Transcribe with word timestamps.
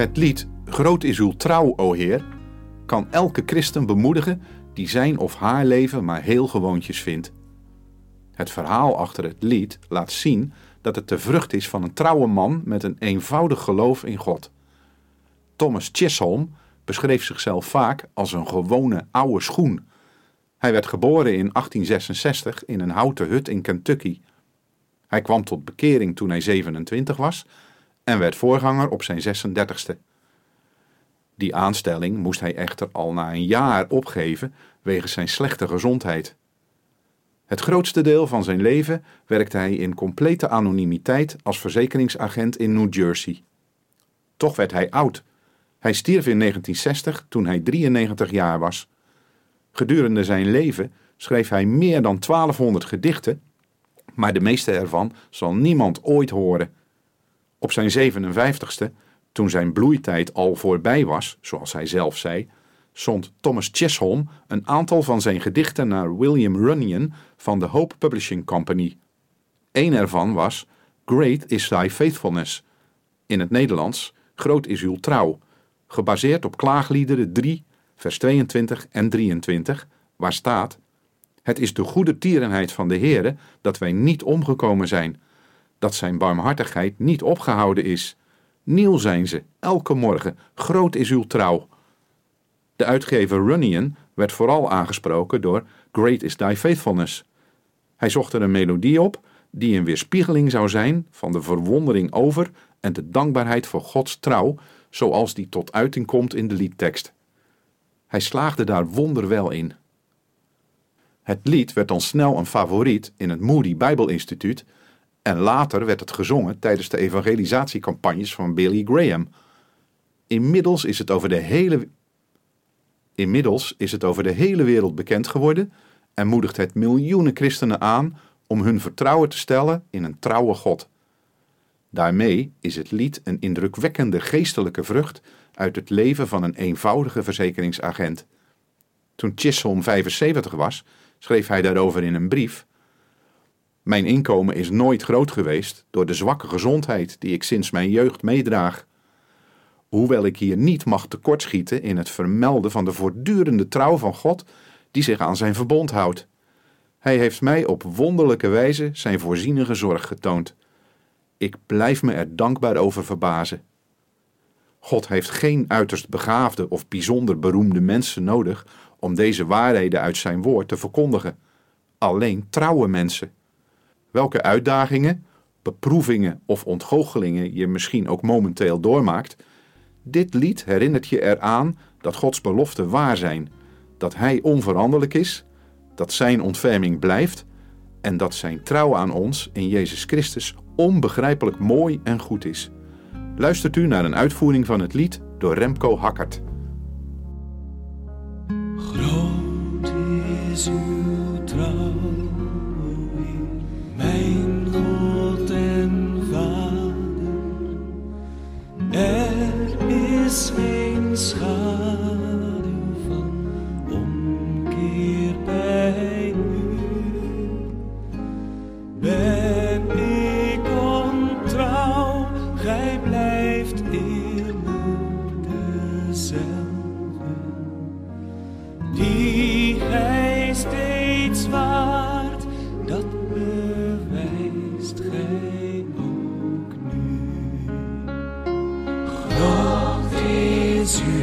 Het 0.00 0.16
lied 0.16 0.46
Groot 0.64 1.04
is 1.04 1.18
uw 1.18 1.32
trouw, 1.32 1.72
o 1.76 1.92
Heer, 1.92 2.24
kan 2.86 3.06
elke 3.10 3.42
christen 3.46 3.86
bemoedigen 3.86 4.42
die 4.72 4.88
zijn 4.88 5.18
of 5.18 5.34
haar 5.34 5.64
leven 5.64 6.04
maar 6.04 6.22
heel 6.22 6.46
gewoontjes 6.46 7.02
vindt. 7.02 7.32
Het 8.32 8.50
verhaal 8.50 8.96
achter 8.96 9.24
het 9.24 9.42
lied 9.42 9.78
laat 9.88 10.12
zien 10.12 10.52
dat 10.80 10.96
het 10.96 11.08
de 11.08 11.18
vrucht 11.18 11.52
is 11.52 11.68
van 11.68 11.82
een 11.82 11.92
trouwe 11.92 12.26
man 12.26 12.62
met 12.64 12.82
een 12.82 12.96
eenvoudig 12.98 13.62
geloof 13.62 14.04
in 14.04 14.16
God. 14.16 14.50
Thomas 15.56 15.88
Chisholm 15.92 16.54
beschreef 16.84 17.24
zichzelf 17.24 17.66
vaak 17.66 18.04
als 18.12 18.32
een 18.32 18.48
gewone 18.48 19.06
oude 19.10 19.42
schoen. 19.42 19.86
Hij 20.58 20.72
werd 20.72 20.86
geboren 20.86 21.32
in 21.32 21.50
1866 21.52 22.64
in 22.64 22.80
een 22.80 22.90
houten 22.90 23.28
hut 23.28 23.48
in 23.48 23.62
Kentucky. 23.62 24.20
Hij 25.06 25.22
kwam 25.22 25.44
tot 25.44 25.64
bekering 25.64 26.16
toen 26.16 26.28
hij 26.28 26.40
27 26.40 27.16
was 27.16 27.46
en 28.10 28.18
werd 28.18 28.36
voorganger 28.36 28.88
op 28.88 29.02
zijn 29.02 29.20
36ste. 29.20 29.96
Die 31.34 31.54
aanstelling 31.54 32.16
moest 32.16 32.40
hij 32.40 32.54
echter 32.54 32.88
al 32.92 33.12
na 33.12 33.32
een 33.32 33.44
jaar 33.44 33.86
opgeven 33.88 34.54
wegens 34.82 35.12
zijn 35.12 35.28
slechte 35.28 35.68
gezondheid. 35.68 36.36
Het 37.46 37.60
grootste 37.60 38.00
deel 38.00 38.26
van 38.26 38.44
zijn 38.44 38.60
leven 38.60 39.04
werkte 39.26 39.56
hij 39.56 39.74
in 39.74 39.94
complete 39.94 40.48
anonimiteit 40.48 41.36
als 41.42 41.60
verzekeringsagent 41.60 42.56
in 42.56 42.72
New 42.72 42.94
Jersey. 42.94 43.42
Toch 44.36 44.56
werd 44.56 44.72
hij 44.72 44.90
oud. 44.90 45.22
Hij 45.78 45.92
stierf 45.92 46.26
in 46.26 46.38
1960 46.38 47.26
toen 47.28 47.46
hij 47.46 47.60
93 47.60 48.30
jaar 48.30 48.58
was. 48.58 48.88
Gedurende 49.72 50.24
zijn 50.24 50.50
leven 50.50 50.92
schreef 51.16 51.48
hij 51.48 51.66
meer 51.66 52.02
dan 52.02 52.18
1200 52.18 52.84
gedichten, 52.84 53.42
maar 54.14 54.32
de 54.32 54.40
meeste 54.40 54.72
ervan 54.72 55.12
zal 55.30 55.54
niemand 55.54 56.02
ooit 56.02 56.30
horen. 56.30 56.72
Op 57.62 57.72
zijn 57.72 58.12
57ste, 58.12 58.92
toen 59.32 59.50
zijn 59.50 59.72
bloeitijd 59.72 60.34
al 60.34 60.54
voorbij 60.54 61.04
was, 61.04 61.38
zoals 61.40 61.72
hij 61.72 61.86
zelf 61.86 62.16
zei, 62.16 62.48
zond 62.92 63.32
Thomas 63.40 63.68
Chisholm 63.72 64.28
een 64.46 64.68
aantal 64.68 65.02
van 65.02 65.20
zijn 65.20 65.40
gedichten 65.40 65.88
naar 65.88 66.18
William 66.18 66.56
Runyon 66.56 67.12
van 67.36 67.58
de 67.58 67.66
Hope 67.66 67.96
Publishing 67.96 68.44
Company. 68.44 68.96
Een 69.72 69.92
ervan 69.92 70.32
was 70.32 70.66
Great 71.04 71.44
is 71.46 71.68
Thy 71.68 71.88
Faithfulness, 71.90 72.64
in 73.26 73.40
het 73.40 73.50
Nederlands 73.50 74.14
Groot 74.40 74.66
is 74.66 74.82
uw 74.82 74.96
trouw, 74.96 75.38
gebaseerd 75.86 76.44
op 76.44 76.56
klaagliederen 76.56 77.32
3, 77.32 77.64
vers 77.96 78.18
22 78.18 78.86
en 78.90 79.08
23, 79.08 79.88
waar 80.16 80.32
staat: 80.32 80.78
Het 81.42 81.58
is 81.58 81.74
de 81.74 81.82
goede 81.82 82.18
tierenheid 82.18 82.72
van 82.72 82.88
de 82.88 82.98
Heere 82.98 83.36
dat 83.60 83.78
wij 83.78 83.92
niet 83.92 84.22
omgekomen 84.22 84.88
zijn, 84.88 85.20
dat 85.80 85.94
zijn 85.94 86.18
barmhartigheid 86.18 86.98
niet 86.98 87.22
opgehouden 87.22 87.84
is. 87.84 88.16
Nieuw 88.62 88.96
zijn 88.96 89.28
ze, 89.28 89.42
elke 89.58 89.94
morgen, 89.94 90.38
groot 90.54 90.96
is 90.96 91.10
uw 91.10 91.24
trouw. 91.24 91.68
De 92.76 92.84
uitgever 92.84 93.44
Runyon 93.44 93.96
werd 94.14 94.32
vooral 94.32 94.70
aangesproken 94.70 95.40
door 95.40 95.64
Great 95.92 96.22
is 96.22 96.34
Thy 96.34 96.54
Faithfulness. 96.56 97.24
Hij 97.96 98.08
zocht 98.08 98.32
er 98.32 98.42
een 98.42 98.50
melodie 98.50 99.02
op 99.02 99.20
die 99.50 99.78
een 99.78 99.84
weerspiegeling 99.84 100.50
zou 100.50 100.68
zijn 100.68 101.06
van 101.10 101.32
de 101.32 101.42
verwondering 101.42 102.12
over 102.12 102.50
en 102.80 102.92
de 102.92 103.10
dankbaarheid 103.10 103.66
voor 103.66 103.80
Gods 103.80 104.18
trouw, 104.18 104.54
zoals 104.90 105.34
die 105.34 105.48
tot 105.48 105.72
uiting 105.72 106.06
komt 106.06 106.34
in 106.34 106.48
de 106.48 106.54
liedtekst. 106.54 107.12
Hij 108.06 108.20
slaagde 108.20 108.64
daar 108.64 108.86
wonderwel 108.86 109.50
in. 109.50 109.72
Het 111.22 111.38
lied 111.42 111.72
werd 111.72 111.88
dan 111.88 112.00
snel 112.00 112.38
een 112.38 112.46
favoriet 112.46 113.12
in 113.16 113.30
het 113.30 113.40
Moody 113.40 113.76
Bijbelinstituut 113.76 114.64
en 115.22 115.38
later 115.38 115.86
werd 115.86 116.00
het 116.00 116.12
gezongen 116.12 116.58
tijdens 116.58 116.88
de 116.88 116.98
evangelisatiecampagnes 116.98 118.34
van 118.34 118.54
Billy 118.54 118.82
Graham. 118.84 119.28
Inmiddels 120.26 120.84
is 120.84 120.98
het 120.98 121.10
over 121.10 121.28
de 121.28 121.36
hele 121.36 121.88
Inmiddels 123.14 123.74
is 123.76 123.92
het 123.92 124.04
over 124.04 124.22
de 124.22 124.30
hele 124.30 124.62
wereld 124.62 124.94
bekend 124.94 125.28
geworden 125.28 125.72
en 126.14 126.26
moedigt 126.26 126.56
het 126.56 126.74
miljoenen 126.74 127.36
christenen 127.36 127.80
aan 127.80 128.18
om 128.46 128.62
hun 128.62 128.80
vertrouwen 128.80 129.28
te 129.28 129.38
stellen 129.38 129.84
in 129.90 130.04
een 130.04 130.18
trouwe 130.18 130.54
God. 130.54 130.88
Daarmee 131.90 132.52
is 132.60 132.76
het 132.76 132.90
lied 132.90 133.20
een 133.24 133.40
indrukwekkende 133.40 134.20
geestelijke 134.20 134.84
vrucht 134.84 135.20
uit 135.54 135.76
het 135.76 135.90
leven 135.90 136.28
van 136.28 136.42
een 136.42 136.54
eenvoudige 136.54 137.22
verzekeringsagent. 137.22 138.26
Toen 139.14 139.32
Chisholm 139.34 139.82
75 139.82 140.52
was, 140.52 140.84
schreef 141.18 141.46
hij 141.46 141.62
daarover 141.62 142.02
in 142.02 142.14
een 142.14 142.28
brief: 142.28 142.66
Mijn 143.82 144.06
inkomen 144.06 144.54
is 144.54 144.70
nooit 144.70 145.02
groot 145.02 145.30
geweest 145.30 145.84
door 145.90 146.06
de 146.06 146.14
zwakke 146.14 146.48
gezondheid 146.48 147.20
die 147.20 147.32
ik 147.32 147.42
sinds 147.42 147.70
mijn 147.70 147.90
jeugd 147.90 148.22
meedraag. 148.22 148.86
Hoewel 149.88 150.24
ik 150.24 150.36
hier 150.36 150.56
niet 150.56 150.84
mag 150.84 151.06
tekortschieten 151.06 151.82
in 151.82 151.96
het 151.96 152.10
vermelden 152.10 152.70
van 152.70 152.84
de 152.84 152.92
voortdurende 152.92 153.68
trouw 153.68 153.96
van 153.96 154.14
God 154.14 154.44
die 154.90 155.02
zich 155.02 155.20
aan 155.20 155.36
zijn 155.36 155.54
verbond 155.54 155.90
houdt. 155.90 156.28
Hij 156.98 157.18
heeft 157.18 157.40
mij 157.40 157.64
op 157.64 157.82
wonderlijke 157.82 158.48
wijze 158.48 158.90
zijn 158.92 159.20
voorzienige 159.20 159.74
zorg 159.74 160.06
getoond. 160.06 160.54
Ik 161.36 161.56
blijf 161.66 162.02
me 162.02 162.12
er 162.12 162.36
dankbaar 162.36 162.76
over 162.76 163.04
verbazen. 163.04 163.62
God 164.78 165.08
heeft 165.08 165.30
geen 165.30 165.64
uiterst 165.68 166.08
begaafde 166.08 166.68
of 166.68 166.88
bijzonder 166.88 167.38
beroemde 167.38 167.80
mensen 167.80 168.24
nodig 168.24 168.66
om 168.98 169.14
deze 169.14 169.46
waarheden 169.46 170.00
uit 170.00 170.16
zijn 170.16 170.42
woord 170.42 170.68
te 170.68 170.76
verkondigen. 170.76 171.38
Alleen 171.98 172.46
trouwe 172.50 172.88
mensen. 172.88 173.32
Welke 174.10 174.42
uitdagingen, 174.42 175.24
beproevingen 175.62 176.40
of 176.46 176.64
ontgoochelingen 176.64 177.54
je 177.54 177.66
misschien 177.66 178.08
ook 178.08 178.22
momenteel 178.22 178.80
doormaakt, 178.80 179.36
dit 180.02 180.34
lied 180.34 180.64
herinnert 180.64 181.08
je 181.08 181.22
eraan 181.22 181.78
dat 182.00 182.16
Gods 182.16 182.40
beloften 182.40 182.88
waar 182.88 183.16
zijn, 183.16 183.48
dat 183.98 184.16
Hij 184.16 184.38
onveranderlijk 184.42 185.14
is, 185.14 185.44
dat 185.94 186.12
Zijn 186.12 186.42
ontferming 186.42 186.98
blijft 186.98 187.44
en 188.00 188.16
dat 188.16 188.34
Zijn 188.34 188.62
trouw 188.62 188.96
aan 188.96 189.10
ons 189.10 189.50
in 189.52 189.68
Jezus 189.68 190.04
Christus 190.04 190.54
onbegrijpelijk 190.76 191.58
mooi 191.58 192.00
en 192.04 192.20
goed 192.20 192.44
is. 192.44 192.70
Luistert 193.36 193.76
u 193.76 193.86
naar 193.86 194.04
een 194.04 194.16
uitvoering 194.16 194.66
van 194.66 194.80
het 194.80 194.94
lied 194.94 195.20
door 195.38 195.54
Remco 195.54 195.98
Hakkert. 195.98 196.40
Groot 198.76 199.92
is 200.50 200.68
uw 200.68 201.39
ook 240.98 241.19